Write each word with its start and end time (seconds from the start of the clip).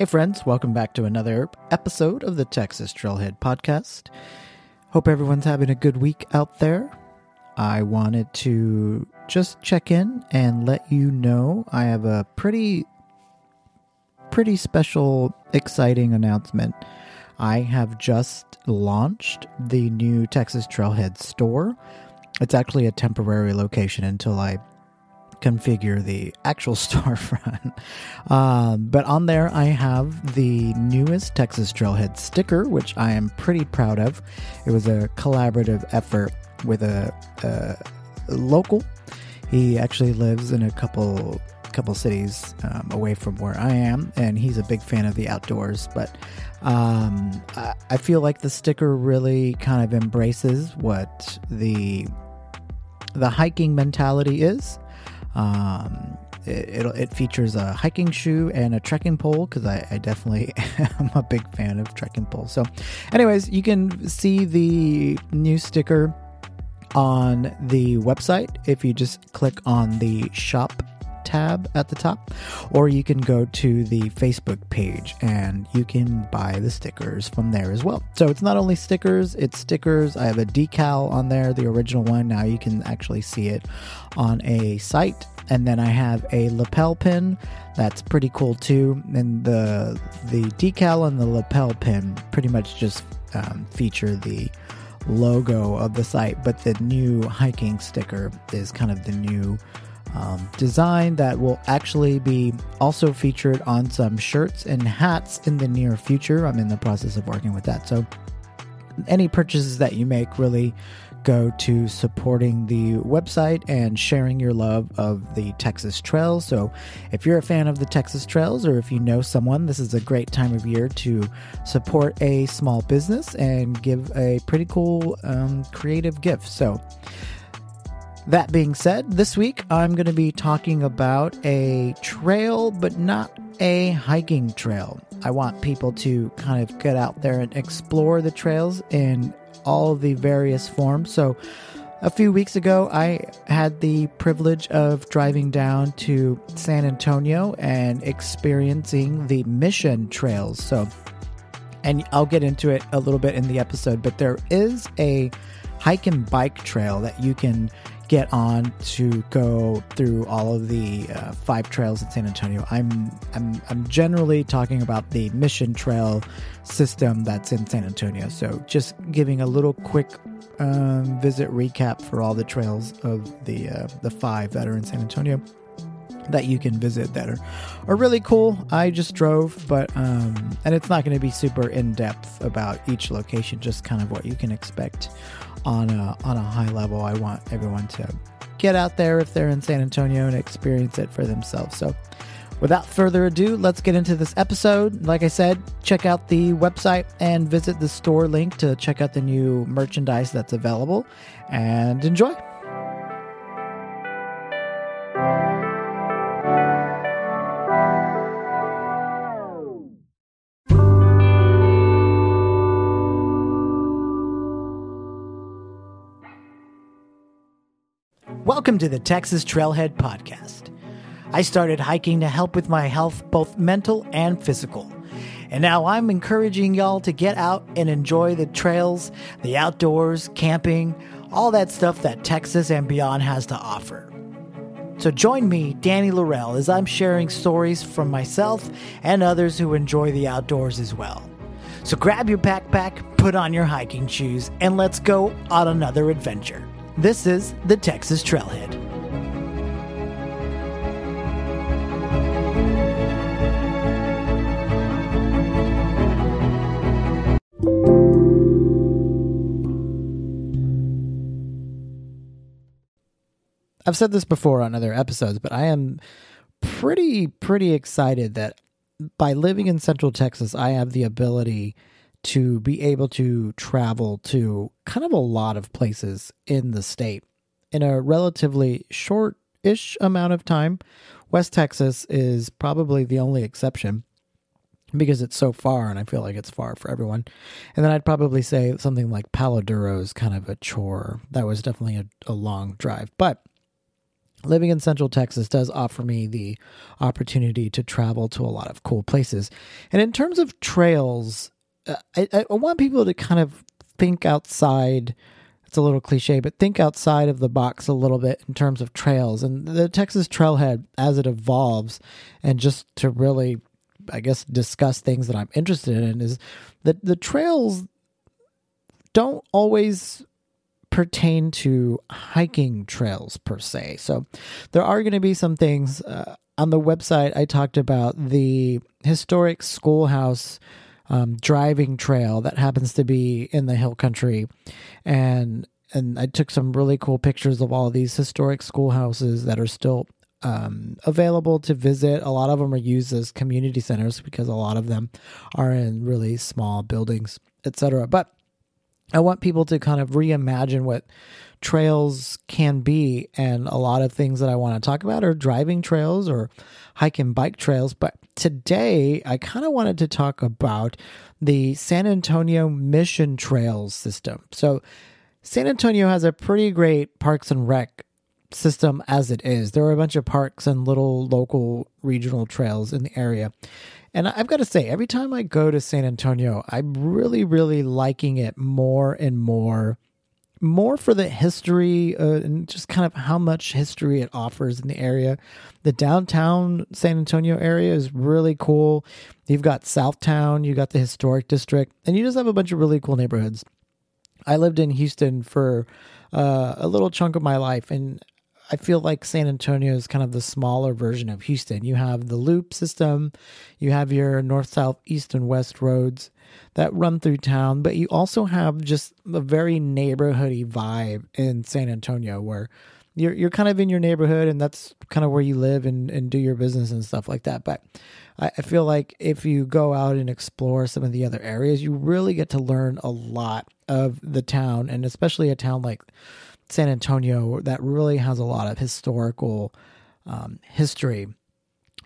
Hey, 0.00 0.06
friends, 0.06 0.46
welcome 0.46 0.72
back 0.72 0.94
to 0.94 1.04
another 1.04 1.50
episode 1.70 2.24
of 2.24 2.36
the 2.36 2.46
Texas 2.46 2.90
Trailhead 2.94 3.38
Podcast. 3.38 4.08
Hope 4.92 5.06
everyone's 5.06 5.44
having 5.44 5.68
a 5.68 5.74
good 5.74 5.98
week 5.98 6.24
out 6.32 6.58
there. 6.58 6.90
I 7.58 7.82
wanted 7.82 8.32
to 8.32 9.06
just 9.28 9.60
check 9.60 9.90
in 9.90 10.24
and 10.30 10.66
let 10.66 10.90
you 10.90 11.10
know 11.10 11.66
I 11.70 11.84
have 11.84 12.06
a 12.06 12.26
pretty, 12.34 12.86
pretty 14.30 14.56
special, 14.56 15.36
exciting 15.52 16.14
announcement. 16.14 16.74
I 17.38 17.60
have 17.60 17.98
just 17.98 18.56
launched 18.66 19.48
the 19.58 19.90
new 19.90 20.26
Texas 20.26 20.66
Trailhead 20.66 21.18
store. 21.18 21.76
It's 22.40 22.54
actually 22.54 22.86
a 22.86 22.92
temporary 22.92 23.52
location 23.52 24.04
until 24.04 24.40
I 24.40 24.60
configure 25.40 26.02
the 26.02 26.34
actual 26.44 26.74
storefront. 26.76 27.76
Um, 28.30 28.86
but 28.86 29.04
on 29.06 29.26
there, 29.26 29.52
I 29.52 29.64
have 29.64 30.34
the 30.34 30.74
newest 30.74 31.34
Texas 31.34 31.72
Trailhead 31.72 32.16
sticker, 32.16 32.68
which 32.68 32.96
I 32.96 33.12
am 33.12 33.30
pretty 33.36 33.64
proud 33.64 33.98
of. 33.98 34.22
It 34.66 34.70
was 34.70 34.86
a 34.86 35.08
collaborative 35.16 35.84
effort 35.92 36.32
with 36.64 36.82
a, 36.82 37.12
a 37.42 38.34
local. 38.34 38.84
He 39.50 39.78
actually 39.78 40.12
lives 40.12 40.52
in 40.52 40.62
a 40.62 40.70
couple 40.70 41.40
couple 41.72 41.94
cities 41.94 42.52
um, 42.64 42.88
away 42.90 43.14
from 43.14 43.36
where 43.36 43.56
I 43.56 43.70
am, 43.70 44.12
and 44.16 44.36
he's 44.36 44.58
a 44.58 44.64
big 44.64 44.82
fan 44.82 45.04
of 45.04 45.14
the 45.14 45.28
outdoors. 45.28 45.88
But 45.94 46.16
um, 46.62 47.42
I, 47.56 47.74
I 47.90 47.96
feel 47.96 48.20
like 48.20 48.40
the 48.40 48.50
sticker 48.50 48.96
really 48.96 49.54
kind 49.54 49.84
of 49.84 49.94
embraces 49.94 50.76
what 50.76 51.38
the 51.48 52.06
the 53.14 53.30
hiking 53.30 53.74
mentality 53.74 54.42
is. 54.42 54.78
Um, 55.40 56.18
it, 56.46 56.86
it, 56.86 57.14
features 57.14 57.54
a 57.54 57.72
hiking 57.72 58.10
shoe 58.10 58.50
and 58.54 58.74
a 58.74 58.80
trekking 58.80 59.16
pole 59.16 59.46
because 59.46 59.64
I, 59.64 59.86
I, 59.90 59.98
definitely 59.98 60.52
am 60.98 61.10
a 61.14 61.22
big 61.22 61.48
fan 61.54 61.78
of 61.78 61.94
trekking 61.94 62.26
poles. 62.26 62.52
So, 62.52 62.64
anyways, 63.12 63.48
you 63.48 63.62
can 63.62 64.08
see 64.08 64.44
the 64.44 65.18
new 65.32 65.58
sticker 65.58 66.14
on 66.94 67.54
the 67.60 67.98
website 67.98 68.56
if 68.66 68.84
you 68.84 68.92
just 68.92 69.32
click 69.32 69.60
on 69.64 69.98
the 69.98 70.28
shop 70.32 70.82
tab 71.30 71.70
at 71.74 71.88
the 71.88 71.94
top, 71.94 72.30
or 72.72 72.88
you 72.88 73.04
can 73.04 73.18
go 73.18 73.44
to 73.62 73.84
the 73.84 74.02
Facebook 74.10 74.58
page 74.70 75.14
and 75.20 75.66
you 75.72 75.84
can 75.84 76.26
buy 76.32 76.58
the 76.58 76.70
stickers 76.70 77.28
from 77.28 77.52
there 77.52 77.70
as 77.70 77.84
well. 77.84 78.02
So 78.14 78.28
it's 78.28 78.42
not 78.42 78.56
only 78.56 78.74
stickers, 78.74 79.34
it's 79.36 79.58
stickers. 79.58 80.16
I 80.16 80.24
have 80.24 80.38
a 80.38 80.44
decal 80.44 81.10
on 81.10 81.28
there, 81.28 81.52
the 81.52 81.66
original 81.66 82.02
one. 82.02 82.28
Now 82.28 82.44
you 82.44 82.58
can 82.58 82.82
actually 82.82 83.20
see 83.20 83.48
it 83.48 83.66
on 84.16 84.40
a 84.44 84.78
site. 84.78 85.26
And 85.52 85.66
then 85.66 85.80
I 85.80 85.86
have 85.86 86.24
a 86.32 86.48
lapel 86.50 86.94
pin 86.94 87.36
that's 87.76 88.02
pretty 88.02 88.30
cool 88.34 88.54
too. 88.54 89.02
And 89.14 89.44
the 89.44 89.98
the 90.30 90.42
decal 90.62 91.06
and 91.08 91.20
the 91.20 91.26
lapel 91.26 91.74
pin 91.74 92.14
pretty 92.30 92.48
much 92.48 92.78
just 92.78 93.04
um, 93.34 93.66
feature 93.70 94.14
the 94.16 94.48
logo 95.08 95.76
of 95.76 95.94
the 95.94 96.04
site, 96.04 96.44
but 96.44 96.62
the 96.62 96.74
new 96.80 97.22
hiking 97.22 97.78
sticker 97.78 98.30
is 98.52 98.70
kind 98.70 98.90
of 98.90 99.04
the 99.04 99.12
new 99.12 99.58
um, 100.14 100.48
design 100.56 101.16
that 101.16 101.38
will 101.38 101.60
actually 101.66 102.18
be 102.18 102.52
also 102.80 103.12
featured 103.12 103.62
on 103.62 103.90
some 103.90 104.16
shirts 104.16 104.66
and 104.66 104.82
hats 104.82 105.46
in 105.46 105.58
the 105.58 105.68
near 105.68 105.96
future. 105.96 106.46
I'm 106.46 106.58
in 106.58 106.68
the 106.68 106.76
process 106.76 107.16
of 107.16 107.26
working 107.26 107.54
with 107.54 107.64
that. 107.64 107.88
So, 107.88 108.06
any 109.06 109.28
purchases 109.28 109.78
that 109.78 109.94
you 109.94 110.04
make 110.04 110.38
really 110.38 110.74
go 111.22 111.52
to 111.58 111.86
supporting 111.86 112.66
the 112.66 112.94
website 112.94 113.62
and 113.68 113.98
sharing 113.98 114.40
your 114.40 114.52
love 114.52 114.90
of 114.98 115.34
the 115.34 115.52
Texas 115.52 116.00
Trails. 116.00 116.44
So, 116.44 116.72
if 117.12 117.26
you're 117.26 117.38
a 117.38 117.42
fan 117.42 117.68
of 117.68 117.78
the 117.78 117.86
Texas 117.86 118.26
Trails 118.26 118.66
or 118.66 118.78
if 118.78 118.90
you 118.90 118.98
know 118.98 119.22
someone, 119.22 119.66
this 119.66 119.78
is 119.78 119.94
a 119.94 120.00
great 120.00 120.32
time 120.32 120.54
of 120.54 120.66
year 120.66 120.88
to 120.88 121.28
support 121.64 122.20
a 122.22 122.46
small 122.46 122.82
business 122.82 123.34
and 123.36 123.80
give 123.82 124.10
a 124.16 124.40
pretty 124.46 124.64
cool 124.64 125.16
um, 125.22 125.64
creative 125.66 126.20
gift. 126.20 126.48
So, 126.48 126.80
that 128.26 128.52
being 128.52 128.74
said, 128.74 129.10
this 129.12 129.36
week 129.36 129.64
I'm 129.70 129.94
going 129.94 130.06
to 130.06 130.12
be 130.12 130.32
talking 130.32 130.82
about 130.82 131.38
a 131.44 131.94
trail, 132.02 132.70
but 132.70 132.98
not 132.98 133.36
a 133.60 133.92
hiking 133.92 134.52
trail. 134.52 135.00
I 135.22 135.30
want 135.30 135.60
people 135.60 135.92
to 135.92 136.30
kind 136.36 136.62
of 136.62 136.78
get 136.78 136.96
out 136.96 137.22
there 137.22 137.40
and 137.40 137.54
explore 137.56 138.22
the 138.22 138.30
trails 138.30 138.82
in 138.90 139.34
all 139.64 139.94
the 139.94 140.14
various 140.14 140.68
forms. 140.68 141.12
So, 141.12 141.36
a 142.02 142.08
few 142.08 142.32
weeks 142.32 142.56
ago, 142.56 142.88
I 142.90 143.20
had 143.46 143.80
the 143.80 144.06
privilege 144.06 144.68
of 144.68 145.06
driving 145.10 145.50
down 145.50 145.92
to 145.92 146.40
San 146.54 146.86
Antonio 146.86 147.54
and 147.58 148.02
experiencing 148.02 149.26
the 149.26 149.42
Mission 149.44 150.08
Trails. 150.08 150.62
So, 150.62 150.88
and 151.84 152.06
I'll 152.10 152.24
get 152.24 152.42
into 152.42 152.70
it 152.70 152.82
a 152.92 153.00
little 153.00 153.20
bit 153.20 153.34
in 153.34 153.48
the 153.48 153.58
episode, 153.58 154.00
but 154.00 154.16
there 154.16 154.38
is 154.50 154.88
a 154.98 155.30
hike 155.78 156.06
and 156.06 156.28
bike 156.30 156.62
trail 156.64 157.00
that 157.00 157.22
you 157.22 157.34
can 157.34 157.70
get 158.10 158.30
on 158.32 158.72
to 158.82 159.22
go 159.30 159.80
through 159.90 160.26
all 160.26 160.52
of 160.52 160.66
the 160.66 161.06
uh, 161.14 161.30
five 161.30 161.70
trails 161.70 162.02
in 162.02 162.10
San 162.10 162.26
Antonio. 162.26 162.66
I'm 162.68 163.08
I'm 163.34 163.62
I'm 163.70 163.86
generally 163.86 164.42
talking 164.42 164.82
about 164.82 165.10
the 165.10 165.30
Mission 165.30 165.72
Trail 165.72 166.20
system 166.64 167.22
that's 167.22 167.52
in 167.52 167.68
San 167.68 167.84
Antonio. 167.84 168.28
So 168.28 168.64
just 168.66 168.96
giving 169.12 169.40
a 169.40 169.46
little 169.46 169.74
quick 169.74 170.10
um, 170.58 171.20
visit 171.20 171.48
recap 171.50 172.02
for 172.02 172.20
all 172.20 172.34
the 172.34 172.42
trails 172.42 172.98
of 173.04 173.44
the 173.44 173.68
uh, 173.68 173.86
the 174.02 174.10
five 174.10 174.50
that 174.54 174.66
are 174.66 174.76
in 174.76 174.82
San 174.82 174.98
Antonio 174.98 175.40
that 176.28 176.44
you 176.44 176.58
can 176.58 176.78
visit 176.78 177.12
that 177.14 177.28
are, 177.28 177.38
are 177.88 177.96
really 177.96 178.20
cool. 178.20 178.58
I 178.70 178.90
just 178.90 179.14
drove, 179.14 179.64
but 179.68 179.94
um, 179.96 180.56
and 180.64 180.74
it's 180.74 180.88
not 180.88 181.04
going 181.04 181.16
to 181.16 181.20
be 181.20 181.30
super 181.30 181.68
in 181.68 181.92
depth 181.94 182.42
about 182.44 182.80
each 182.88 183.10
location, 183.10 183.60
just 183.60 183.84
kind 183.84 184.02
of 184.02 184.10
what 184.10 184.24
you 184.24 184.34
can 184.34 184.52
expect 184.52 185.10
on 185.64 185.90
a 185.90 186.16
on 186.24 186.36
a 186.36 186.42
high 186.42 186.68
level. 186.68 187.02
I 187.02 187.14
want 187.14 187.52
everyone 187.52 187.88
to 187.88 188.08
get 188.58 188.76
out 188.76 188.96
there 188.96 189.18
if 189.18 189.32
they're 189.32 189.48
in 189.48 189.62
San 189.62 189.80
Antonio 189.80 190.26
and 190.26 190.36
experience 190.36 190.98
it 190.98 191.10
for 191.10 191.24
themselves. 191.24 191.76
So, 191.76 191.94
without 192.60 192.86
further 192.86 193.26
ado, 193.26 193.56
let's 193.56 193.80
get 193.80 193.94
into 193.94 194.14
this 194.14 194.34
episode. 194.36 195.06
Like 195.06 195.22
I 195.22 195.28
said, 195.28 195.60
check 195.82 196.06
out 196.06 196.28
the 196.28 196.52
website 196.52 197.06
and 197.20 197.48
visit 197.48 197.80
the 197.80 197.88
store 197.88 198.28
link 198.28 198.56
to 198.58 198.76
check 198.76 199.00
out 199.00 199.14
the 199.14 199.22
new 199.22 199.64
merchandise 199.66 200.30
that's 200.30 200.52
available 200.52 201.06
and 201.48 202.04
enjoy. 202.04 202.34
Welcome 218.70 218.88
to 218.88 218.88
the 218.88 219.00
Texas 219.00 219.44
Trailhead 219.44 219.96
Podcast. 219.96 220.72
I 221.32 221.42
started 221.42 221.80
hiking 221.80 222.20
to 222.20 222.28
help 222.28 222.54
with 222.54 222.68
my 222.68 222.86
health, 222.86 223.28
both 223.32 223.58
mental 223.58 224.06
and 224.12 224.40
physical. 224.40 224.92
And 225.50 225.60
now 225.60 225.86
I'm 225.86 226.08
encouraging 226.08 226.74
y'all 226.74 227.00
to 227.00 227.10
get 227.10 227.36
out 227.36 227.68
and 227.74 227.90
enjoy 227.90 228.36
the 228.36 228.46
trails, 228.46 229.10
the 229.42 229.56
outdoors, 229.56 230.30
camping, 230.36 230.94
all 231.32 231.50
that 231.50 231.72
stuff 231.72 232.02
that 232.02 232.22
Texas 232.22 232.70
and 232.70 232.86
beyond 232.86 233.24
has 233.24 233.44
to 233.46 233.56
offer. 233.56 234.08
So 234.98 235.10
join 235.10 235.48
me, 235.48 235.74
Danny 235.80 236.12
Laurel, 236.12 236.54
as 236.54 236.68
I'm 236.68 236.86
sharing 236.86 237.28
stories 237.28 237.82
from 237.82 238.08
myself 238.08 238.70
and 239.02 239.24
others 239.24 239.58
who 239.58 239.74
enjoy 239.74 240.12
the 240.12 240.28
outdoors 240.28 240.78
as 240.78 240.94
well. 240.94 241.28
So 241.82 241.96
grab 241.96 242.28
your 242.28 242.38
backpack, 242.38 243.16
put 243.16 243.34
on 243.34 243.52
your 243.52 243.64
hiking 243.64 244.06
shoes, 244.06 244.52
and 244.60 244.76
let's 244.76 245.00
go 245.00 245.34
on 245.50 245.66
another 245.66 246.08
adventure. 246.08 246.69
This 247.00 247.26
is 247.26 247.54
the 247.64 247.78
Texas 247.78 248.22
Trailhead. 248.22 248.76
I've 263.86 263.96
said 263.96 264.12
this 264.12 264.24
before 264.24 264.60
on 264.60 264.74
other 264.74 264.92
episodes, 264.92 265.38
but 265.38 265.52
I 265.52 265.64
am 265.64 266.00
pretty 266.60 267.28
pretty 267.28 267.72
excited 267.72 268.34
that 268.34 268.60
by 269.16 269.32
living 269.32 269.68
in 269.68 269.78
Central 269.78 270.12
Texas, 270.12 270.54
I 270.54 270.72
have 270.72 270.92
the 270.92 271.04
ability 271.04 271.74
to 272.22 272.60
be 272.60 272.82
able 272.82 273.08
to 273.08 273.52
travel 273.52 274.18
to 274.18 274.70
kind 274.84 275.04
of 275.04 275.12
a 275.12 275.16
lot 275.16 275.56
of 275.56 275.72
places 275.72 276.32
in 276.46 276.72
the 276.72 276.82
state 276.82 277.24
in 277.72 277.82
a 277.82 278.00
relatively 278.00 278.84
short 278.90 279.36
ish 279.62 279.96
amount 280.00 280.32
of 280.32 280.44
time. 280.44 280.78
West 281.30 281.52
Texas 281.52 282.04
is 282.06 282.50
probably 282.50 283.04
the 283.04 283.18
only 283.18 283.42
exception 283.42 284.04
because 284.96 285.22
it's 285.22 285.36
so 285.36 285.52
far 285.52 285.88
and 285.88 285.98
I 285.98 286.04
feel 286.04 286.20
like 286.20 286.36
it's 286.36 286.50
far 286.50 286.74
for 286.74 286.90
everyone. 286.90 287.24
And 287.76 287.84
then 287.84 287.92
I'd 287.92 288.04
probably 288.04 288.42
say 288.42 288.74
something 288.78 289.10
like 289.10 289.30
Palo 289.32 289.60
Duro 289.60 290.00
is 290.00 290.12
kind 290.12 290.34
of 290.34 290.48
a 290.48 290.56
chore. 290.56 291.20
That 291.30 291.46
was 291.46 291.62
definitely 291.62 291.96
a, 291.96 292.06
a 292.26 292.32
long 292.32 292.74
drive. 292.78 293.12
But 293.16 293.42
living 294.44 294.70
in 294.70 294.80
Central 294.80 295.08
Texas 295.08 295.48
does 295.48 295.70
offer 295.70 296.02
me 296.02 296.26
the 296.26 296.58
opportunity 297.00 297.70
to 297.70 297.82
travel 297.82 298.28
to 298.30 298.44
a 298.44 298.48
lot 298.48 298.68
of 298.68 298.82
cool 298.82 299.02
places. 299.02 299.50
And 299.92 300.02
in 300.02 300.12
terms 300.12 300.38
of 300.38 300.58
trails, 300.60 301.52
I, 301.86 302.28
I 302.32 302.44
want 302.50 302.78
people 302.78 303.04
to 303.04 303.14
kind 303.14 303.40
of 303.40 303.64
think 303.98 304.24
outside. 304.24 305.14
It's 305.66 305.76
a 305.76 305.82
little 305.82 306.00
cliche, 306.00 306.40
but 306.40 306.58
think 306.58 306.80
outside 306.80 307.28
of 307.28 307.38
the 307.38 307.48
box 307.48 307.86
a 307.86 307.92
little 307.92 308.18
bit 308.18 308.42
in 308.48 308.54
terms 308.54 308.80
of 308.80 308.92
trails 308.92 309.44
and 309.44 309.68
the 309.68 309.88
Texas 309.88 310.26
Trailhead 310.26 310.84
as 310.98 311.16
it 311.16 311.26
evolves. 311.26 312.00
And 312.42 312.58
just 312.58 312.86
to 312.96 313.08
really, 313.08 313.58
I 314.12 314.18
guess, 314.18 314.44
discuss 314.44 315.00
things 315.00 315.28
that 315.28 315.36
I'm 315.36 315.48
interested 315.54 315.96
in 315.96 316.20
is 316.20 316.38
that 316.82 317.04
the 317.04 317.14
trails 317.14 317.84
don't 319.12 319.44
always 319.52 320.24
pertain 320.90 321.52
to 321.52 322.00
hiking 322.10 322.84
trails 322.84 323.36
per 323.36 323.60
se. 323.60 323.96
So 323.98 324.26
there 324.72 324.82
are 324.82 325.02
going 325.02 325.12
to 325.12 325.20
be 325.20 325.34
some 325.34 325.56
things 325.56 326.02
uh, 326.02 326.34
on 326.58 326.70
the 326.70 326.80
website. 326.80 327.36
I 327.36 327.44
talked 327.44 327.76
about 327.76 328.16
the 328.16 328.80
historic 329.04 329.62
schoolhouse 329.62 330.58
um, 331.10 331.36
driving 331.36 331.96
trail 331.96 332.40
that 332.40 332.56
happens 332.56 332.94
to 332.94 333.04
be 333.04 333.48
in 333.52 333.66
the 333.66 333.76
hill 333.76 333.94
country, 333.94 334.46
and 335.04 335.68
and 335.92 336.18
I 336.18 336.26
took 336.26 336.50
some 336.50 336.72
really 336.72 336.96
cool 336.96 337.18
pictures 337.18 337.60
of 337.60 337.72
all 337.72 337.90
these 337.90 338.16
historic 338.16 338.62
schoolhouses 338.62 339.44
that 339.44 339.58
are 339.58 339.66
still 339.66 340.06
um, 340.42 340.96
available 341.04 341.58
to 341.60 341.74
visit. 341.74 342.22
A 342.22 342.30
lot 342.30 342.50
of 342.50 342.58
them 342.58 342.72
are 342.72 342.78
used 342.78 343.12
as 343.12 343.32
community 343.32 343.80
centers 343.80 344.20
because 344.20 344.48
a 344.48 344.54
lot 344.54 344.76
of 344.76 344.86
them 344.86 345.10
are 345.56 345.72
in 345.72 346.04
really 346.04 346.36
small 346.36 346.82
buildings, 346.82 347.38
etc. 347.64 348.06
But 348.06 348.32
I 349.12 349.20
want 349.20 349.40
people 349.40 349.64
to 349.66 349.78
kind 349.78 350.00
of 350.00 350.10
reimagine 350.10 350.82
what 350.82 351.04
trails 351.60 352.38
can 352.46 352.80
be. 352.80 353.28
And 353.36 353.66
a 353.66 353.76
lot 353.76 354.02
of 354.02 354.12
things 354.12 354.40
that 354.40 354.48
I 354.48 354.56
want 354.56 354.80
to 354.82 354.86
talk 354.86 355.02
about 355.02 355.24
are 355.24 355.34
driving 355.34 355.82
trails 355.82 356.28
or 356.28 356.50
hike 356.94 357.18
and 357.18 357.34
bike 357.34 357.56
trails. 357.56 357.94
But 357.94 358.14
today, 358.40 359.22
I 359.24 359.36
kind 359.36 359.64
of 359.66 359.72
wanted 359.72 359.98
to 359.98 360.08
talk 360.08 360.42
about 360.42 360.96
the 361.40 361.74
San 361.74 362.06
Antonio 362.06 362.68
Mission 362.68 363.36
Trails 363.36 363.94
system. 363.94 364.46
So, 364.50 364.82
San 365.42 365.66
Antonio 365.66 366.08
has 366.08 366.24
a 366.24 366.32
pretty 366.32 366.70
great 366.70 367.18
parks 367.18 367.50
and 367.50 367.68
rec 367.68 368.04
system 368.52 369.02
as 369.06 369.30
it 369.30 369.42
is. 369.44 369.72
There 369.72 369.84
are 369.84 369.92
a 369.92 369.96
bunch 369.96 370.16
of 370.16 370.24
parks 370.24 370.66
and 370.66 370.86
little 370.86 371.26
local 371.26 371.88
regional 372.02 372.46
trails 372.46 372.92
in 372.92 373.04
the 373.04 373.16
area. 373.16 373.52
And 374.12 374.26
I've 374.26 374.48
got 374.48 374.56
to 374.56 374.64
say, 374.64 374.88
every 374.88 375.06
time 375.06 375.32
I 375.32 375.42
go 375.42 375.70
to 375.70 375.80
San 375.80 376.04
Antonio, 376.04 376.64
I'm 376.68 376.94
really, 376.94 377.44
really 377.44 377.82
liking 377.82 378.38
it 378.38 378.58
more 378.58 379.14
and 379.14 379.38
more. 379.38 379.98
More 380.60 380.98
for 380.98 381.14
the 381.14 381.28
history 381.28 382.16
uh, 382.16 382.24
and 382.32 382.68
just 382.68 382.88
kind 382.88 383.06
of 383.06 383.14
how 383.14 383.38
much 383.38 383.72
history 383.72 384.20
it 384.20 384.28
offers 384.34 384.78
in 384.78 384.88
the 384.88 384.98
area. 384.98 385.38
The 385.84 385.92
downtown 385.92 386.86
San 386.92 387.16
Antonio 387.18 387.56
area 387.56 387.94
is 387.94 388.12
really 388.12 388.56
cool. 388.58 389.04
You've 389.46 389.62
got 389.62 389.84
Southtown, 389.84 390.66
you 390.66 390.74
got 390.74 390.90
the 390.90 390.98
historic 390.98 391.48
district, 391.48 391.94
and 392.04 392.16
you 392.16 392.24
just 392.24 392.36
have 392.36 392.46
a 392.46 392.52
bunch 392.52 392.72
of 392.72 392.78
really 392.78 393.00
cool 393.00 393.16
neighborhoods. 393.16 393.64
I 394.46 394.56
lived 394.56 394.78
in 394.78 394.90
Houston 394.90 395.42
for 395.42 395.86
uh, 396.32 396.74
a 396.76 396.88
little 396.88 397.10
chunk 397.10 397.36
of 397.36 397.42
my 397.42 397.56
life, 397.56 397.90
and 397.90 398.22
I 398.70 398.76
feel 398.76 399.00
like 399.00 399.24
San 399.24 399.48
Antonio 399.48 399.94
is 399.94 400.06
kind 400.06 400.22
of 400.22 400.32
the 400.32 400.40
smaller 400.40 400.94
version 400.94 401.28
of 401.28 401.42
Houston. 401.42 401.84
You 401.84 401.96
have 401.96 402.28
the 402.28 402.36
loop 402.36 402.72
system, 402.72 403.32
you 403.78 403.90
have 403.90 404.12
your 404.12 404.42
north, 404.42 404.68
south, 404.68 404.98
east, 405.06 405.34
and 405.34 405.48
west 405.48 405.82
roads 405.82 406.30
that 406.74 406.92
run 406.94 407.18
through 407.18 407.38
town, 407.38 407.82
but 407.82 407.96
you 407.96 408.06
also 408.10 408.44
have 408.44 408.80
just 408.80 409.12
a 409.32 409.40
very 409.40 409.80
neighborhoody 409.80 410.64
vibe 410.64 411.24
in 411.34 411.64
San 411.64 411.88
Antonio 411.88 412.40
where 412.40 412.68
you're 413.16 413.32
you're 413.32 413.50
kind 413.50 413.68
of 413.68 413.80
in 413.80 413.88
your 413.88 413.98
neighborhood 413.98 414.46
and 414.46 414.60
that's 414.60 414.94
kind 415.08 415.24
of 415.24 415.32
where 415.32 415.42
you 415.42 415.56
live 415.56 415.84
and, 415.84 416.10
and 416.10 416.30
do 416.30 416.38
your 416.38 416.54
business 416.54 416.92
and 416.92 417.04
stuff 417.04 417.28
like 417.28 417.42
that. 417.42 417.64
But 417.64 417.82
I, 418.38 418.50
I 418.56 418.62
feel 418.62 418.84
like 418.84 419.14
if 419.18 419.44
you 419.44 419.66
go 419.66 419.94
out 419.94 420.16
and 420.16 420.30
explore 420.30 420.86
some 420.86 421.02
of 421.02 421.10
the 421.10 421.24
other 421.24 421.40
areas, 421.40 421.82
you 421.82 421.92
really 421.92 422.34
get 422.34 422.50
to 422.50 422.58
learn 422.58 422.98
a 423.02 423.10
lot 423.10 423.66
of 423.88 424.20
the 424.22 424.42
town 424.42 424.88
and 424.88 425.04
especially 425.04 425.50
a 425.50 425.56
town 425.56 425.82
like 425.82 426.02
San 426.72 426.88
Antonio 426.88 427.60
that 427.60 427.82
really 427.82 428.18
has 428.18 428.38
a 428.38 428.44
lot 428.44 428.70
of 428.70 428.78
historical 428.78 429.74
um, 430.26 430.60
history. 430.62 431.26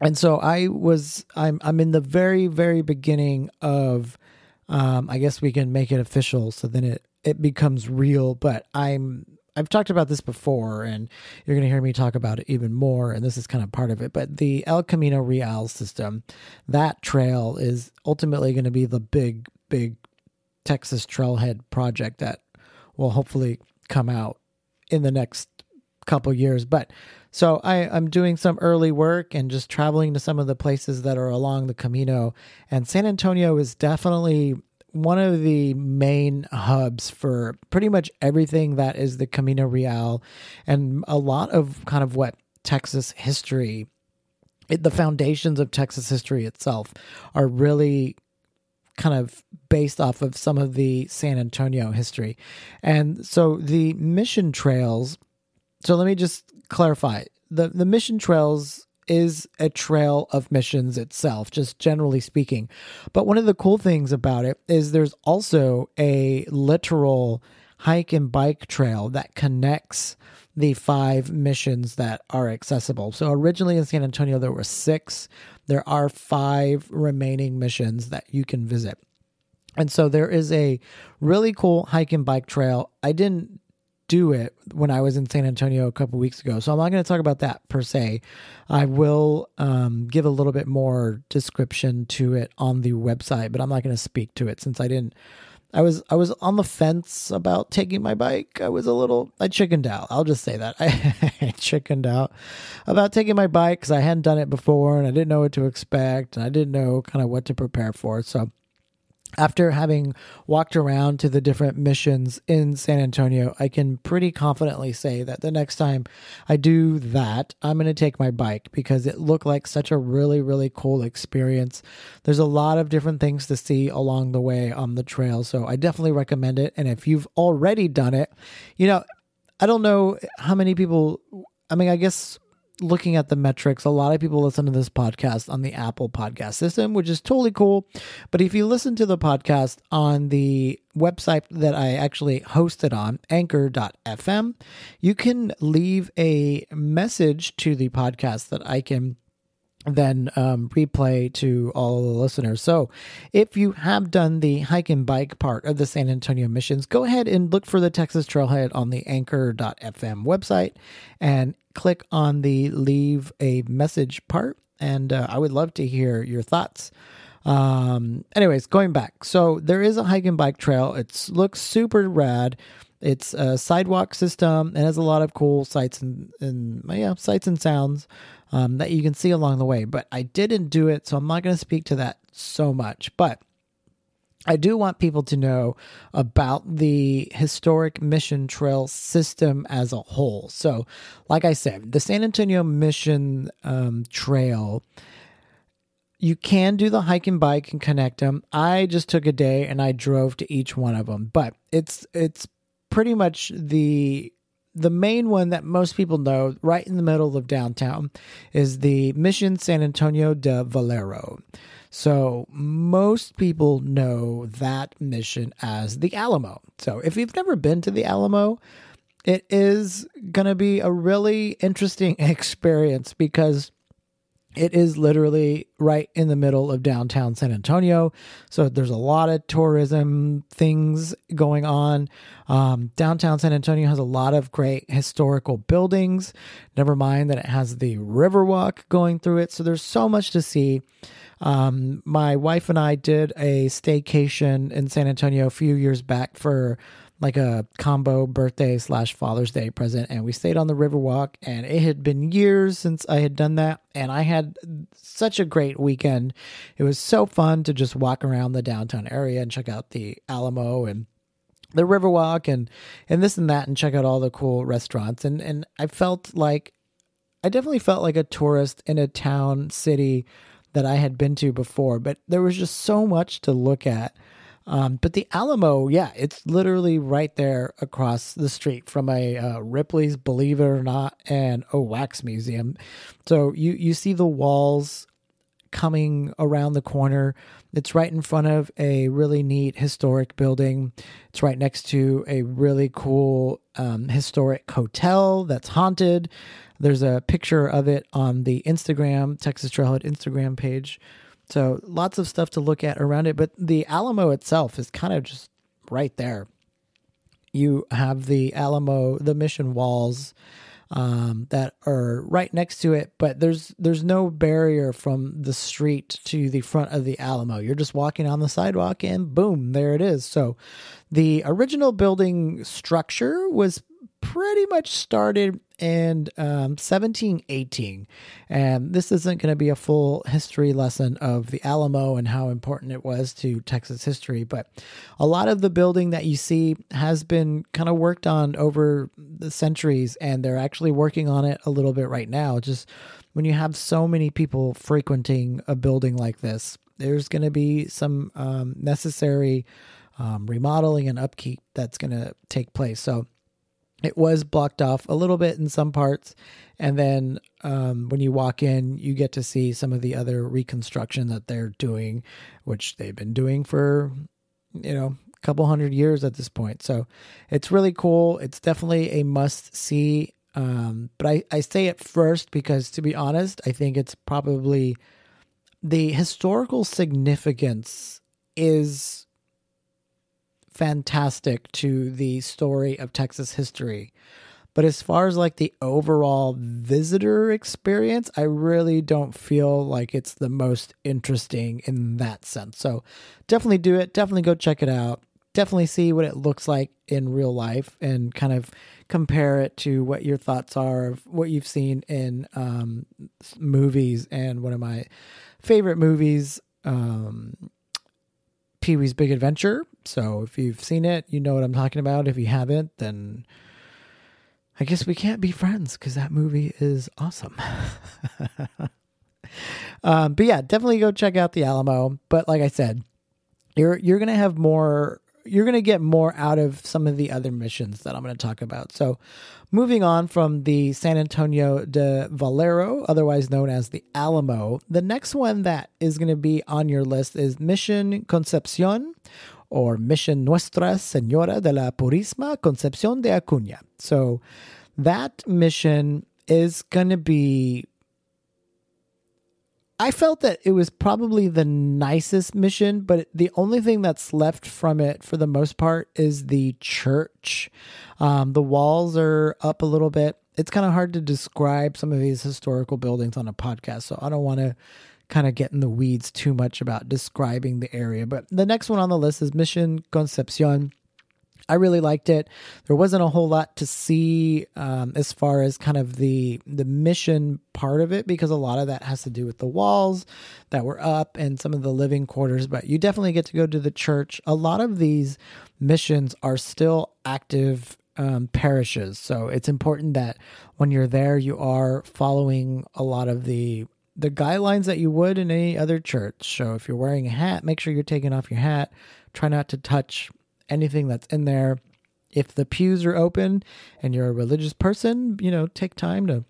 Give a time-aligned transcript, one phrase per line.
[0.01, 4.19] And so I was I'm I'm in the very very beginning of
[4.69, 8.67] um, I guess we can make it official so then it it becomes real but
[8.75, 9.27] I'm
[9.57, 11.09] I've talked about this before and
[11.47, 13.71] you're going to hear me talk about it even more and this is kind of
[13.71, 16.25] part of it but the El Camino Real system
[16.67, 19.97] that trail is ultimately going to be the big big
[20.65, 22.41] Texas trailhead project that
[22.97, 24.39] will hopefully come out
[24.95, 25.49] in the next
[26.07, 26.65] couple years.
[26.65, 26.93] But
[27.31, 31.03] so I, I'm doing some early work and just traveling to some of the places
[31.03, 32.35] that are along the Camino.
[32.71, 34.55] And San Antonio is definitely
[34.93, 40.23] one of the main hubs for pretty much everything that is the Camino Real
[40.67, 43.89] and a lot of kind of what Texas history,
[44.69, 46.95] it, the foundations of Texas history itself
[47.35, 48.17] are really
[48.97, 52.37] kind of based off of some of the San Antonio history.
[52.83, 55.19] And so the mission trails,
[55.85, 57.25] so let me just clarify.
[57.51, 62.69] The the mission trails is a trail of missions itself, just generally speaking.
[63.13, 67.43] But one of the cool things about it is there's also a literal
[67.79, 70.17] hike and bike trail that connects
[70.57, 73.13] the five missions that are accessible.
[73.13, 75.29] So originally in San Antonio, there were six.
[75.67, 78.99] There are five remaining missions that you can visit.
[79.77, 80.79] And so there is a
[81.21, 82.91] really cool hike and bike trail.
[83.03, 83.61] I didn't
[84.07, 86.61] do it when I was in San Antonio a couple weeks ago.
[86.61, 88.21] So I'm not going to talk about that per se.
[88.69, 93.61] I will um, give a little bit more description to it on the website, but
[93.61, 95.15] I'm not going to speak to it since I didn't.
[95.75, 98.61] I was I was on the fence about taking my bike.
[98.61, 100.07] I was a little I chickened out.
[100.09, 102.31] I'll just say that I chickened out
[102.87, 105.53] about taking my bike because I hadn't done it before and I didn't know what
[105.53, 108.23] to expect and I didn't know kind of what to prepare for.
[108.23, 108.53] So
[109.39, 110.15] after having
[110.47, 115.41] walked around to the different missions in San Antonio, I can pretty confidently say that
[115.41, 116.05] the next time
[116.49, 119.97] I do that, I'm going to take my bike because it looked like such a
[119.99, 121.83] really, really cool experience.
[122.25, 125.45] There's a lot of different things to see along the way on the trail.
[125.45, 126.75] So I definitely recommend it.
[126.77, 128.33] And if you've already done it,
[128.77, 129.05] you know,
[129.61, 131.21] I don't know how many people,
[131.71, 132.39] I mean, I guess
[132.81, 136.09] looking at the metrics, a lot of people listen to this podcast on the Apple
[136.09, 137.87] podcast system, which is totally cool.
[138.31, 143.21] But if you listen to the podcast on the website that I actually hosted on,
[143.31, 144.55] anchor.fm,
[145.01, 149.17] you can leave a message to the podcast that I can
[149.87, 152.63] then um, replay to all the listeners.
[152.63, 152.91] So,
[153.33, 157.05] if you have done the hike and bike part of the San Antonio missions, go
[157.05, 160.73] ahead and look for the Texas Trailhead on the anchor.fm website
[161.21, 164.59] and click on the leave a message part.
[164.81, 166.91] And uh, I would love to hear your thoughts.
[167.45, 169.25] Um, anyways, going back.
[169.25, 170.95] So, there is a hike and bike trail.
[170.95, 172.57] It looks super rad.
[173.05, 177.47] It's a sidewalk system and has a lot of cool sights and, and yeah, sights
[177.47, 178.09] and sounds
[178.51, 179.85] um, that you can see along the way.
[179.85, 183.15] But I didn't do it, so I'm not going to speak to that so much.
[183.19, 183.43] But
[184.47, 185.77] I do want people to know
[186.15, 190.49] about the historic mission trail system as a whole.
[190.49, 190.87] So,
[191.29, 194.83] like I said, the San Antonio Mission um, Trail,
[196.19, 198.45] you can do the hike and bike and connect them.
[198.53, 202.07] I just took a day and I drove to each one of them, but it's
[202.15, 202.47] it's
[202.95, 204.33] pretty much the
[204.77, 208.11] the main one that most people know, right in the middle of downtown,
[208.53, 211.39] is the Mission San Antonio de Valero.
[211.91, 216.61] So most people know that mission as the Alamo.
[216.79, 218.59] So if you've never been to the Alamo,
[219.25, 223.71] it is going to be a really interesting experience because
[224.57, 228.13] it is literally right in the middle of downtown San Antonio.
[228.51, 232.09] So there's a lot of tourism things going on.
[232.49, 236.33] Um, downtown San Antonio has a lot of great historical buildings.
[236.77, 239.53] Never mind that it has the Riverwalk going through it.
[239.53, 240.83] So there's so much to see.
[241.41, 246.37] Um, my wife and I did a staycation in San Antonio a few years back
[246.37, 246.79] for
[247.25, 251.37] like a combo birthday slash Father's Day present, and we stayed on the Riverwalk.
[251.41, 254.59] And it had been years since I had done that, and I had
[254.93, 256.35] such a great weekend.
[256.77, 260.19] It was so fun to just walk around the downtown area and check out the
[260.29, 261.07] Alamo and
[261.73, 262.69] the Riverwalk and
[263.09, 265.25] and this and that, and check out all the cool restaurants.
[265.25, 266.75] And and I felt like
[267.43, 270.27] I definitely felt like a tourist in a town city
[270.75, 274.15] that I had been to before, but there was just so much to look at.
[274.67, 279.59] Um, but the Alamo, yeah, it's literally right there across the street from a uh,
[279.59, 282.77] Ripley's, believe it or not, and a wax museum.
[283.27, 285.07] So you you see the walls
[285.71, 287.35] coming around the corner.
[287.75, 290.93] It's right in front of a really neat historic building.
[291.29, 296.31] It's right next to a really cool um, historic hotel that's haunted.
[296.79, 301.01] There's a picture of it on the Instagram, Texas Trailhead Instagram page.
[301.51, 305.13] So lots of stuff to look at around it, but the Alamo itself is kind
[305.13, 305.51] of just
[305.91, 306.47] right there.
[307.53, 310.35] You have the Alamo, the mission walls
[310.91, 316.21] um, that are right next to it, but there's there's no barrier from the street
[316.25, 317.59] to the front of the Alamo.
[317.59, 320.25] You're just walking on the sidewalk, and boom, there it is.
[320.25, 320.57] So,
[321.11, 323.83] the original building structure was
[324.21, 328.07] pretty much started in um, 1718.
[328.49, 332.49] And this isn't going to be a full history lesson of the Alamo and how
[332.49, 334.69] important it was to Texas history, but
[335.19, 339.11] a lot of the building that you see has been kind of worked on over
[339.17, 342.61] the centuries, and they're actually working on it a little bit right now.
[342.61, 342.89] Just
[343.33, 347.89] when you have so many people frequenting a building like this, there's going to be
[347.89, 349.67] some um, necessary
[350.19, 353.01] um, remodeling and upkeep that's going to take place.
[353.01, 353.27] So,
[354.07, 356.35] it was blocked off a little bit in some parts.
[356.79, 360.47] And then um, when you walk in you get to see some of the other
[360.47, 362.23] reconstruction that they're doing
[362.65, 364.11] which they've been doing for
[364.73, 366.83] you know a couple hundred years at this point.
[366.83, 367.07] So
[367.51, 368.39] it's really cool.
[368.39, 370.35] It's definitely a must see.
[370.57, 374.97] Um, but I, I say it first because to be honest i think it's probably
[375.83, 378.23] the historical significance
[378.57, 379.24] is
[380.75, 384.13] fantastic to the story of Texas history.
[384.75, 390.35] But as far as like the overall visitor experience, I really don't feel like it's
[390.35, 392.79] the most interesting in that sense.
[392.79, 393.05] So
[393.47, 394.13] definitely do it.
[394.13, 395.23] Definitely go check it out.
[395.53, 398.69] Definitely see what it looks like in real life and kind of
[399.07, 403.07] compare it to what your thoughts are of what you've seen in um,
[403.57, 404.27] movies.
[404.33, 405.07] And one of my
[405.63, 407.71] favorite movies um,
[408.81, 409.87] Pee Wee's Big Adventure.
[410.07, 412.29] So if you've seen it, you know what I'm talking about.
[412.29, 413.47] If you haven't, then
[414.79, 417.57] I guess we can't be friends because that movie is awesome.
[420.05, 422.19] um, but yeah, definitely go check out the Alamo.
[422.29, 423.05] But like I said,
[423.77, 427.31] you're you're gonna have more you're going to get more out of some of the
[427.31, 428.93] other missions that I'm going to talk about.
[428.93, 429.19] So,
[429.71, 435.35] moving on from the San Antonio de Valero, otherwise known as the Alamo, the next
[435.35, 439.15] one that is going to be on your list is Mission Concepcion
[439.75, 443.81] or Mission Nuestra Señora de la Purísima Concepción de Acuña.
[443.99, 444.41] So,
[444.97, 447.85] that mission is going to be
[449.99, 454.67] I felt that it was probably the nicest mission, but the only thing that's left
[454.67, 457.71] from it for the most part is the church.
[458.19, 460.37] Um, the walls are up a little bit.
[460.57, 464.19] It's kind of hard to describe some of these historical buildings on a podcast, so
[464.21, 464.77] I don't want to
[465.29, 468.27] kind of get in the weeds too much about describing the area.
[468.27, 470.93] But the next one on the list is Mission Concepcion.
[471.69, 472.49] I really liked it.
[472.87, 476.85] There wasn't a whole lot to see um, as far as kind of the the
[476.85, 480.27] mission part of it because a lot of that has to do with the walls
[480.71, 482.67] that were up and some of the living quarters.
[482.67, 484.41] But you definitely get to go to the church.
[484.47, 485.39] A lot of these
[485.81, 490.37] missions are still active um, parishes, so it's important that
[490.77, 495.39] when you're there, you are following a lot of the the guidelines that you would
[495.39, 496.57] in any other church.
[496.57, 498.93] So if you're wearing a hat, make sure you're taking off your hat.
[499.33, 500.31] Try not to touch
[500.69, 501.79] anything that's in there.
[502.31, 503.63] If the pews are open
[504.03, 506.45] and you're a religious person, you know, take time to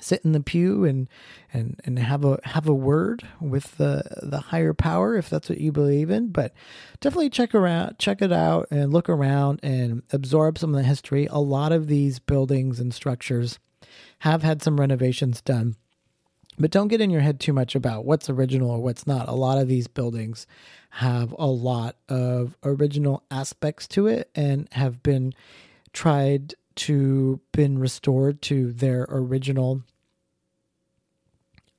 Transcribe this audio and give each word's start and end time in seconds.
sit 0.00 0.24
in 0.24 0.32
the 0.32 0.40
pew 0.40 0.84
and 0.84 1.08
and 1.52 1.80
and 1.84 1.98
have 1.98 2.24
a 2.24 2.38
have 2.44 2.68
a 2.68 2.74
word 2.74 3.26
with 3.40 3.76
the 3.78 4.02
the 4.22 4.38
higher 4.38 4.74
power 4.74 5.16
if 5.16 5.28
that's 5.28 5.48
what 5.48 5.60
you 5.60 5.72
believe 5.72 6.10
in 6.10 6.28
but 6.28 6.52
definitely 7.00 7.30
check 7.30 7.54
around 7.54 7.98
check 7.98 8.22
it 8.22 8.32
out 8.32 8.68
and 8.70 8.92
look 8.92 9.08
around 9.08 9.58
and 9.62 10.02
absorb 10.12 10.58
some 10.58 10.70
of 10.70 10.76
the 10.76 10.86
history 10.86 11.26
a 11.30 11.40
lot 11.40 11.72
of 11.72 11.88
these 11.88 12.18
buildings 12.18 12.78
and 12.78 12.94
structures 12.94 13.58
have 14.20 14.42
had 14.42 14.62
some 14.62 14.78
renovations 14.78 15.40
done 15.40 15.74
but 16.58 16.70
don't 16.70 16.88
get 16.88 17.00
in 17.00 17.10
your 17.10 17.20
head 17.20 17.40
too 17.40 17.52
much 17.52 17.74
about 17.74 18.04
what's 18.04 18.28
original 18.28 18.70
or 18.70 18.82
what's 18.82 19.06
not. 19.06 19.28
A 19.28 19.34
lot 19.34 19.58
of 19.58 19.68
these 19.68 19.86
buildings 19.86 20.46
have 20.90 21.34
a 21.38 21.46
lot 21.46 21.96
of 22.08 22.56
original 22.64 23.22
aspects 23.30 23.86
to 23.88 24.06
it 24.06 24.30
and 24.34 24.68
have 24.72 25.02
been 25.02 25.32
tried 25.92 26.54
to 26.76 27.40
been 27.52 27.78
restored 27.78 28.40
to 28.42 28.72
their 28.72 29.06
original 29.08 29.82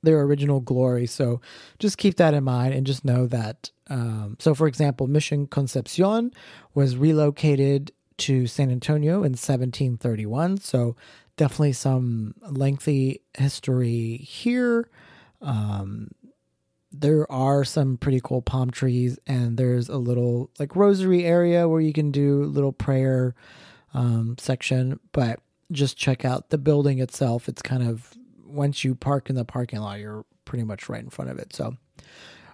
their 0.02 0.20
original 0.22 0.60
glory. 0.60 1.06
So 1.06 1.40
just 1.78 1.98
keep 1.98 2.16
that 2.16 2.34
in 2.34 2.44
mind 2.44 2.74
and 2.74 2.86
just 2.86 3.04
know 3.04 3.26
that. 3.26 3.70
Um, 3.88 4.36
so, 4.38 4.54
for 4.54 4.66
example, 4.66 5.06
Mission 5.06 5.46
Concepcion 5.46 6.32
was 6.74 6.96
relocated 6.96 7.92
to 8.18 8.46
San 8.46 8.70
Antonio 8.70 9.16
in 9.16 9.32
1731. 9.32 10.58
So 10.58 10.96
definitely 11.40 11.72
some 11.72 12.34
lengthy 12.50 13.22
history 13.32 14.18
here. 14.18 14.90
Um, 15.40 16.10
there 16.92 17.30
are 17.32 17.64
some 17.64 17.96
pretty 17.96 18.20
cool 18.22 18.42
palm 18.42 18.70
trees, 18.70 19.18
and 19.26 19.56
there's 19.56 19.88
a 19.88 19.96
little 19.96 20.50
like 20.58 20.76
rosary 20.76 21.24
area 21.24 21.66
where 21.66 21.80
you 21.80 21.94
can 21.94 22.10
do 22.10 22.44
little 22.44 22.72
prayer 22.72 23.34
um, 23.94 24.36
section. 24.38 25.00
But 25.12 25.40
just 25.72 25.96
check 25.96 26.26
out 26.26 26.50
the 26.50 26.58
building 26.58 26.98
itself. 26.98 27.48
It's 27.48 27.62
kind 27.62 27.88
of 27.88 28.14
once 28.44 28.84
you 28.84 28.94
park 28.94 29.30
in 29.30 29.34
the 29.34 29.46
parking 29.46 29.80
lot, 29.80 29.98
you're 29.98 30.26
pretty 30.44 30.64
much 30.64 30.90
right 30.90 31.02
in 31.02 31.08
front 31.08 31.30
of 31.30 31.38
it. 31.38 31.54
So 31.54 31.74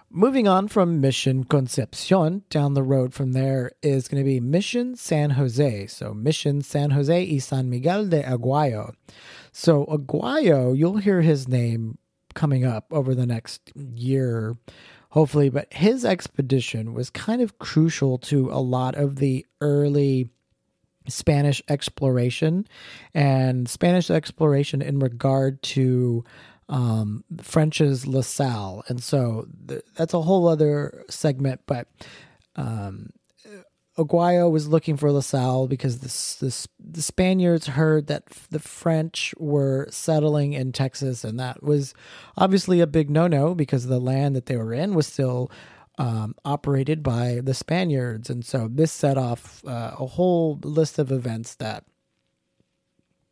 Moving 0.09 0.47
on 0.47 0.69
from 0.69 1.01
Mission 1.01 1.43
Concepcion, 1.43 2.43
down 2.49 2.75
the 2.75 2.81
road 2.81 3.13
from 3.13 3.33
there 3.33 3.73
is 3.83 4.07
going 4.07 4.23
to 4.23 4.27
be 4.27 4.39
Mission 4.39 4.95
San 4.95 5.31
Jose. 5.31 5.87
So, 5.87 6.13
Mission 6.13 6.61
San 6.61 6.91
Jose 6.91 7.29
y 7.29 7.37
San 7.39 7.69
Miguel 7.69 8.07
de 8.07 8.23
Aguayo. 8.23 8.93
So, 9.51 9.85
Aguayo, 9.85 10.75
you'll 10.77 10.97
hear 10.97 11.21
his 11.21 11.49
name 11.49 11.97
coming 12.35 12.63
up 12.63 12.85
over 12.89 13.13
the 13.13 13.25
next 13.25 13.73
year, 13.75 14.55
hopefully, 15.09 15.49
but 15.49 15.73
his 15.73 16.05
expedition 16.05 16.93
was 16.93 17.09
kind 17.09 17.41
of 17.41 17.59
crucial 17.59 18.17
to 18.19 18.49
a 18.49 18.61
lot 18.61 18.95
of 18.95 19.17
the 19.17 19.45
early 19.59 20.29
Spanish 21.09 21.61
exploration 21.67 22.65
and 23.13 23.67
Spanish 23.67 24.09
exploration 24.09 24.81
in 24.81 24.99
regard 24.99 25.61
to 25.63 26.23
um, 26.69 27.23
French's 27.41 28.05
La 28.07 28.21
Salle. 28.21 28.83
And 28.87 29.01
so 29.01 29.47
th- 29.67 29.83
that's 29.95 30.13
a 30.13 30.21
whole 30.21 30.47
other 30.47 31.03
segment. 31.09 31.61
But 31.65 31.87
um, 32.55 33.09
Aguayo 33.97 34.51
was 34.51 34.67
looking 34.67 34.97
for 34.97 35.11
La 35.11 35.21
Salle 35.21 35.67
because 35.67 35.99
this, 35.99 36.35
this, 36.35 36.67
the 36.79 37.01
Spaniards 37.01 37.67
heard 37.67 38.07
that 38.07 38.25
the 38.49 38.59
French 38.59 39.33
were 39.37 39.87
settling 39.89 40.53
in 40.53 40.71
Texas. 40.71 41.23
And 41.23 41.39
that 41.39 41.63
was 41.63 41.93
obviously 42.37 42.81
a 42.81 42.87
big 42.87 43.09
no 43.09 43.27
no 43.27 43.55
because 43.55 43.87
the 43.87 43.99
land 43.99 44.35
that 44.35 44.45
they 44.47 44.57
were 44.57 44.73
in 44.73 44.93
was 44.93 45.07
still. 45.07 45.51
Um, 45.99 46.35
operated 46.45 47.01
by 47.01 47.39
the 47.43 47.55
Spaniards. 47.55 48.29
And 48.29 48.45
so 48.45 48.69
this 48.71 48.91
set 48.91 49.17
off 49.17 49.63
uh, 49.65 49.95
a 49.97 50.05
whole 50.05 50.59
list 50.63 50.99
of 50.99 51.11
events 51.11 51.55
that 51.55 51.85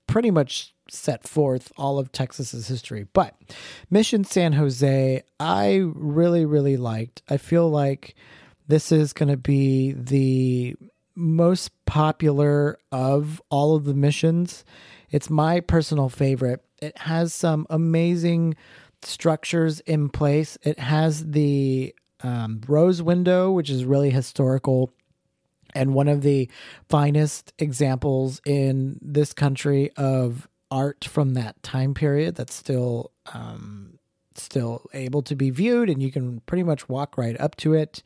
pretty 0.07 0.31
much 0.31 0.73
set 0.89 1.27
forth 1.27 1.71
all 1.77 1.97
of 1.99 2.11
Texas's 2.11 2.67
history. 2.67 3.07
But 3.13 3.35
Mission 3.89 4.23
San 4.23 4.53
Jose, 4.53 5.23
I 5.39 5.81
really, 5.93 6.45
really 6.45 6.77
liked. 6.77 7.21
I 7.29 7.37
feel 7.37 7.69
like 7.69 8.15
this 8.67 8.91
is 8.91 9.13
going 9.13 9.29
to 9.29 9.37
be 9.37 9.93
the 9.93 10.75
most 11.15 11.71
popular 11.85 12.77
of 12.91 13.41
all 13.49 13.75
of 13.75 13.85
the 13.85 13.93
missions. 13.93 14.65
It's 15.09 15.29
my 15.29 15.59
personal 15.59 16.09
favorite. 16.09 16.63
It 16.81 16.97
has 16.99 17.33
some 17.33 17.65
amazing 17.69 18.55
structures 19.01 19.79
in 19.81 20.09
place. 20.09 20.57
It 20.63 20.79
has 20.79 21.31
the 21.31 21.95
um, 22.21 22.61
rose 22.67 23.01
window, 23.01 23.51
which 23.51 23.69
is 23.69 23.85
really 23.85 24.09
historical 24.09 24.91
and 25.75 25.93
one 25.93 26.07
of 26.07 26.21
the 26.21 26.49
finest 26.89 27.53
examples 27.59 28.41
in 28.45 28.97
this 29.01 29.33
country 29.33 29.91
of 29.97 30.47
art 30.71 31.05
from 31.05 31.35
that 31.35 31.61
time 31.61 31.93
period 31.93 32.35
that's 32.35 32.55
still 32.55 33.11
um, 33.33 33.99
still 34.35 34.85
able 34.93 35.21
to 35.23 35.35
be 35.35 35.49
viewed, 35.49 35.89
and 35.89 36.01
you 36.01 36.11
can 36.11 36.39
pretty 36.41 36.63
much 36.63 36.89
walk 36.89 37.17
right 37.17 37.39
up 37.39 37.55
to 37.57 37.73
it. 37.73 38.01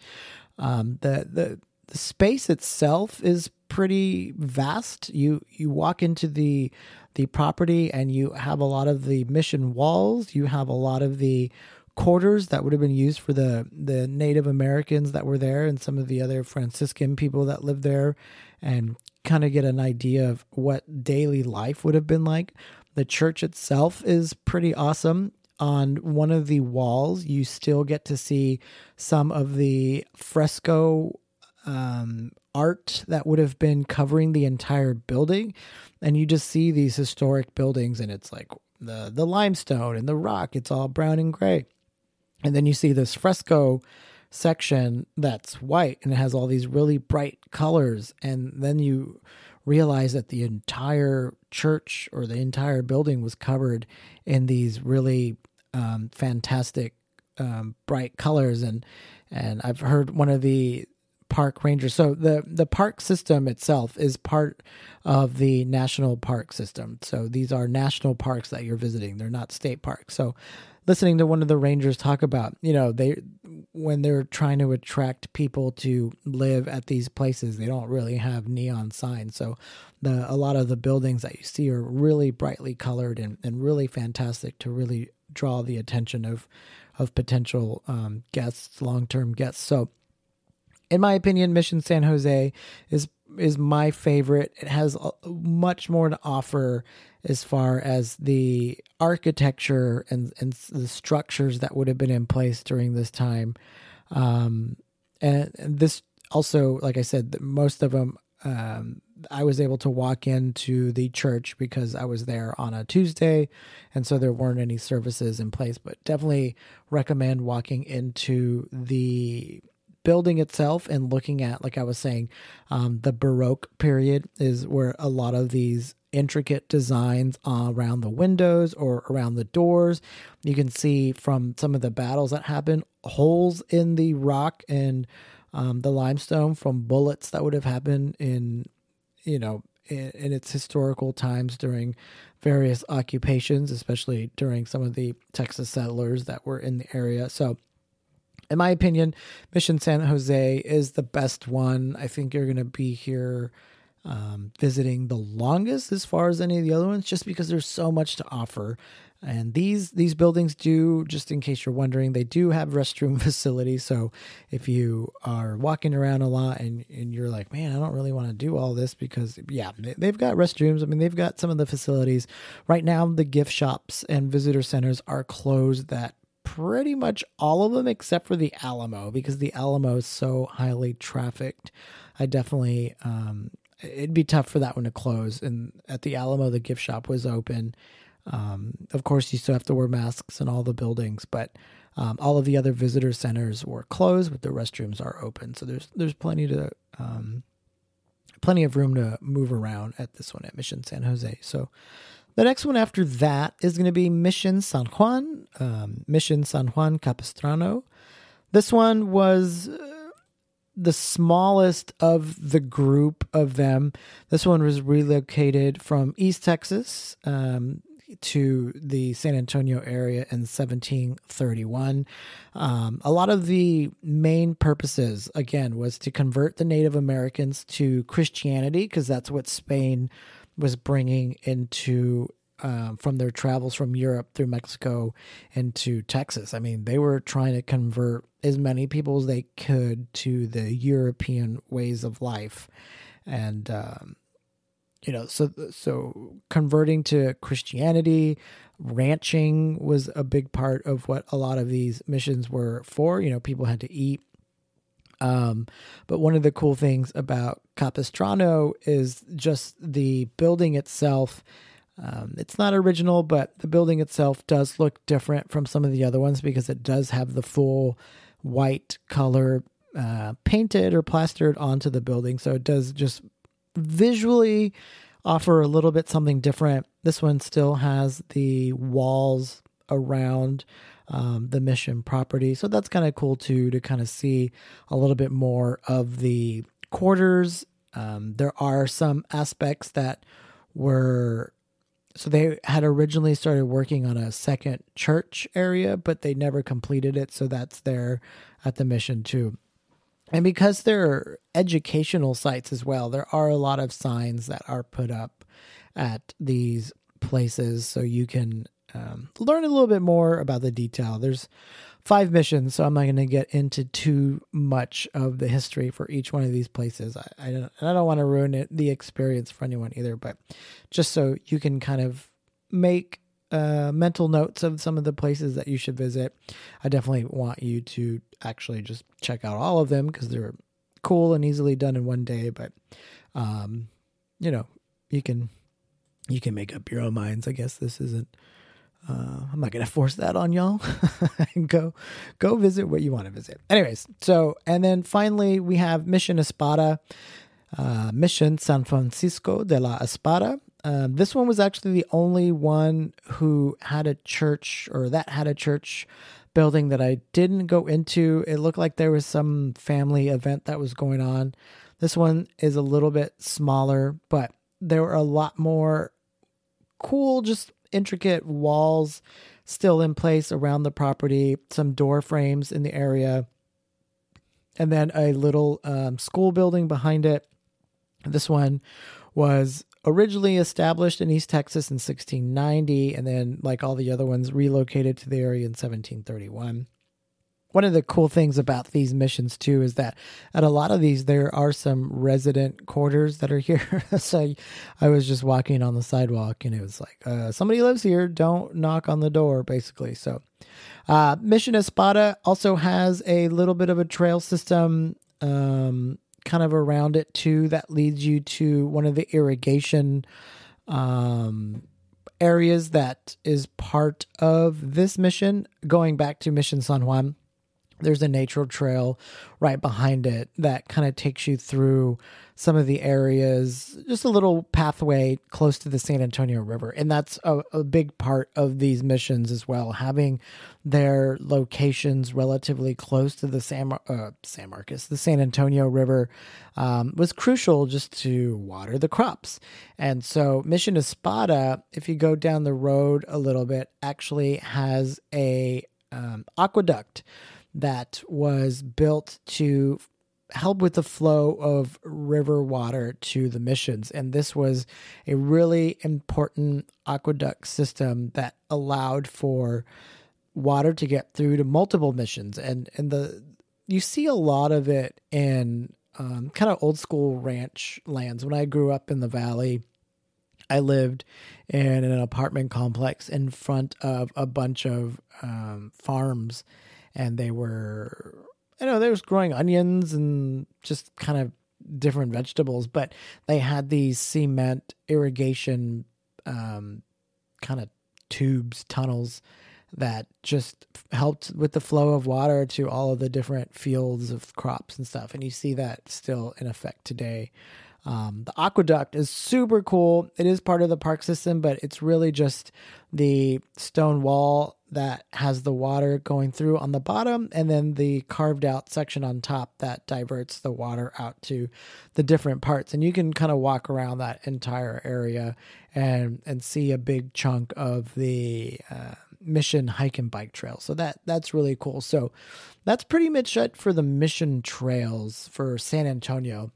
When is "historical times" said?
140.52-141.58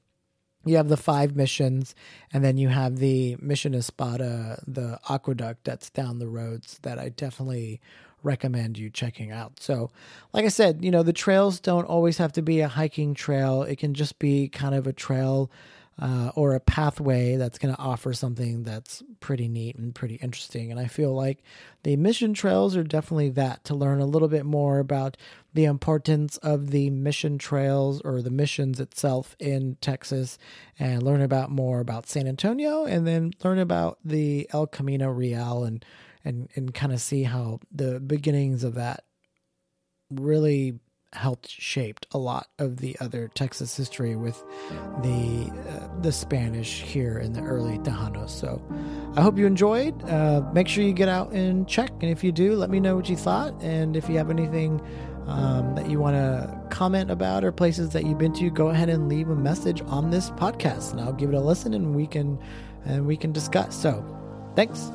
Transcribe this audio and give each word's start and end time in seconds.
you 0.66 0.78
have 0.78 0.90
the 0.90 0.98
five 0.98 1.36
missions, 1.36 1.96
and 2.32 2.44
then 2.44 2.58
you 2.58 2.70
have 2.70 2.98
the 2.98 3.38
mission 3.40 3.74
Espada, 3.76 4.62
the 4.66 5.00
aqueduct 5.10 5.66
that's 5.66 5.90
down 5.90 6.20
the 6.20 6.28
roads 6.28 6.80
that 6.84 6.98
I 6.98 7.10
definitely 7.10 7.82
recommend 8.24 8.78
you 8.78 8.90
checking 8.90 9.32
out. 9.32 9.60
So, 9.60 9.92
like 10.32 10.46
I 10.46 10.50
said, 10.50 10.84
you 10.84 10.92
know, 10.92 11.04
the 11.04 11.14
trails 11.14 11.60
don't 11.60 11.86
always 11.86 12.18
have 12.18 12.32
to 12.34 12.42
be 12.42 12.62
a 12.62 12.70
hiking 12.70 13.14
trail, 13.14 13.64
it 13.64 13.78
can 13.78 13.94
just 13.94 14.20
be 14.20 14.48
kind 14.48 14.74
of 14.74 14.88
a 14.88 14.94
trail 14.94 15.52
uh, 16.02 16.32
or 16.36 16.56
a 16.56 16.60
pathway 16.60 17.36
that's 17.36 17.60
going 17.60 17.74
to 17.74 17.80
offer 17.80 18.14
something 18.14 18.64
that's 18.64 19.04
pretty 19.20 19.48
neat 19.48 19.76
and 19.76 19.94
pretty 19.94 20.16
interesting. 20.16 20.72
And 20.72 20.80
I 20.80 20.88
feel 20.88 21.14
like 21.14 21.44
the 21.84 21.96
mission 21.98 22.34
trails 22.34 22.76
are 22.76 22.84
definitely 22.84 23.30
that 23.32 23.64
to 23.66 23.76
learn 23.76 24.00
a 24.00 24.06
little 24.06 24.28
bit 24.28 24.46
more 24.46 24.80
about 24.80 25.18
the 25.54 25.66
importance 25.66 26.38
of 26.38 26.72
the 26.72 26.90
mission 26.90 27.38
trails 27.38 28.02
or 28.02 28.22
the 28.22 28.32
missions 28.32 28.80
itself 28.80 29.36
in 29.40 29.78
Texas 29.82 30.38
and 30.80 31.04
learn 31.04 31.22
about 31.22 31.52
more 31.52 31.80
about 31.80 32.08
San 32.08 32.28
Antonio 32.28 32.86
and 32.86 33.06
then 33.06 33.32
learn 33.44 33.60
about 33.60 34.00
the 34.04 34.50
El 34.52 34.66
Camino 34.66 35.10
Real 35.10 35.64
and 35.64 35.86
and 36.26 36.50
and 36.56 36.74
kind 36.74 36.94
of 36.94 37.02
see 37.02 37.24
how 37.24 37.60
the 37.72 38.00
beginnings 38.00 38.64
of 38.64 38.76
that 38.76 39.04
really 40.10 40.80
helped 41.14 41.50
shaped 41.50 42.08
a 42.12 42.18
lot 42.18 42.48
of 42.60 42.78
the 42.78 42.96
other 43.00 43.30
Texas 43.34 43.76
history 43.76 44.16
with 44.16 44.44
the 45.02 45.52
uh, 45.70 46.02
the 46.02 46.12
Spanish 46.12 46.82
here 46.82 47.18
in 47.18 47.34
the 47.34 47.42
early 47.42 47.78
Tejanos. 47.80 48.30
So 48.30 48.62
I 49.16 49.22
hope 49.22 49.38
you 49.38 49.46
enjoyed. 49.46 50.04
Uh, 50.10 50.42
make 50.54 50.68
sure 50.68 50.84
you 50.84 50.94
get 50.94 51.10
out 51.10 51.32
and 51.32 51.68
check, 51.68 51.92
and 52.02 52.12
if 52.12 52.24
you 52.24 52.32
do, 52.32 52.56
let 52.56 52.70
me 52.70 52.80
know 52.80 52.96
what 52.96 53.10
you 53.10 53.18
thought. 53.18 53.54
And 53.62 53.96
if 53.96 54.10
you 54.10 54.18
have 54.18 54.30
anything 54.30 54.82
um, 55.28 55.76
that 55.76 55.90
you 55.90 56.00
want 56.00 56.16
to 56.16 56.62
comment 56.70 57.12
about 57.12 57.44
or 57.44 57.52
places 57.52 57.90
that 57.92 58.06
you've 58.06 58.18
been 58.18 58.34
to, 58.34 58.50
go 58.50 58.70
ahead 58.70 58.90
and 58.90 59.08
leave 59.08 59.30
a 59.30 59.36
message 59.36 59.82
on 59.84 60.10
this 60.10 60.30
podcast, 60.32 60.92
and 60.92 61.02
I'll 61.02 61.14
give 61.14 61.30
it 61.30 61.36
a 61.36 61.42
listen, 61.42 61.74
and 61.74 61.96
we 61.96 62.08
can 62.08 62.40
and 62.86 63.06
we 63.06 63.16
can 63.18 63.32
discuss. 63.32 63.76
So, 63.76 64.04
thanks. 64.56 64.90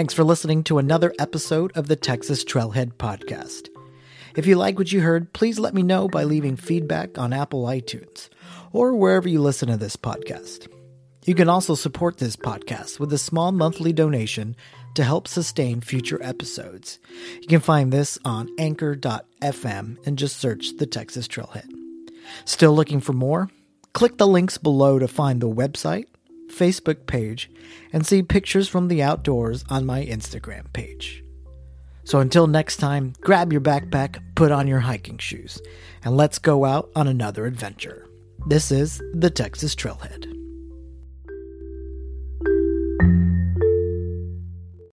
Thanks 0.00 0.14
for 0.14 0.24
listening 0.24 0.64
to 0.64 0.78
another 0.78 1.12
episode 1.18 1.76
of 1.76 1.86
the 1.86 1.94
Texas 1.94 2.42
Trailhead 2.42 2.94
Podcast. 2.94 3.68
If 4.34 4.46
you 4.46 4.56
like 4.56 4.78
what 4.78 4.90
you 4.90 5.02
heard, 5.02 5.34
please 5.34 5.58
let 5.58 5.74
me 5.74 5.82
know 5.82 6.08
by 6.08 6.24
leaving 6.24 6.56
feedback 6.56 7.18
on 7.18 7.34
Apple 7.34 7.64
iTunes 7.64 8.30
or 8.72 8.94
wherever 8.94 9.28
you 9.28 9.42
listen 9.42 9.68
to 9.68 9.76
this 9.76 9.96
podcast. 9.96 10.68
You 11.26 11.34
can 11.34 11.50
also 11.50 11.74
support 11.74 12.16
this 12.16 12.34
podcast 12.34 12.98
with 12.98 13.12
a 13.12 13.18
small 13.18 13.52
monthly 13.52 13.92
donation 13.92 14.56
to 14.94 15.04
help 15.04 15.28
sustain 15.28 15.82
future 15.82 16.18
episodes. 16.22 16.98
You 17.42 17.46
can 17.46 17.60
find 17.60 17.92
this 17.92 18.18
on 18.24 18.48
anchor.fm 18.56 20.06
and 20.06 20.16
just 20.16 20.38
search 20.38 20.78
the 20.78 20.86
Texas 20.86 21.28
Trailhead. 21.28 21.68
Still 22.46 22.72
looking 22.72 23.00
for 23.00 23.12
more? 23.12 23.50
Click 23.92 24.16
the 24.16 24.26
links 24.26 24.56
below 24.56 24.98
to 24.98 25.06
find 25.06 25.42
the 25.42 25.50
website, 25.50 26.06
Facebook 26.50 27.06
page 27.06 27.50
and 27.92 28.06
see 28.06 28.22
pictures 28.22 28.68
from 28.68 28.88
the 28.88 29.02
outdoors 29.02 29.64
on 29.70 29.86
my 29.86 30.04
Instagram 30.04 30.72
page. 30.72 31.24
So 32.04 32.18
until 32.18 32.46
next 32.46 32.78
time, 32.78 33.12
grab 33.20 33.52
your 33.52 33.60
backpack, 33.60 34.20
put 34.34 34.50
on 34.50 34.66
your 34.66 34.80
hiking 34.80 35.18
shoes, 35.18 35.60
and 36.02 36.16
let's 36.16 36.38
go 36.38 36.64
out 36.64 36.90
on 36.96 37.06
another 37.06 37.46
adventure. 37.46 38.08
This 38.46 38.72
is 38.72 39.02
the 39.14 39.30
Texas 39.30 39.74
Trailhead. 39.74 40.39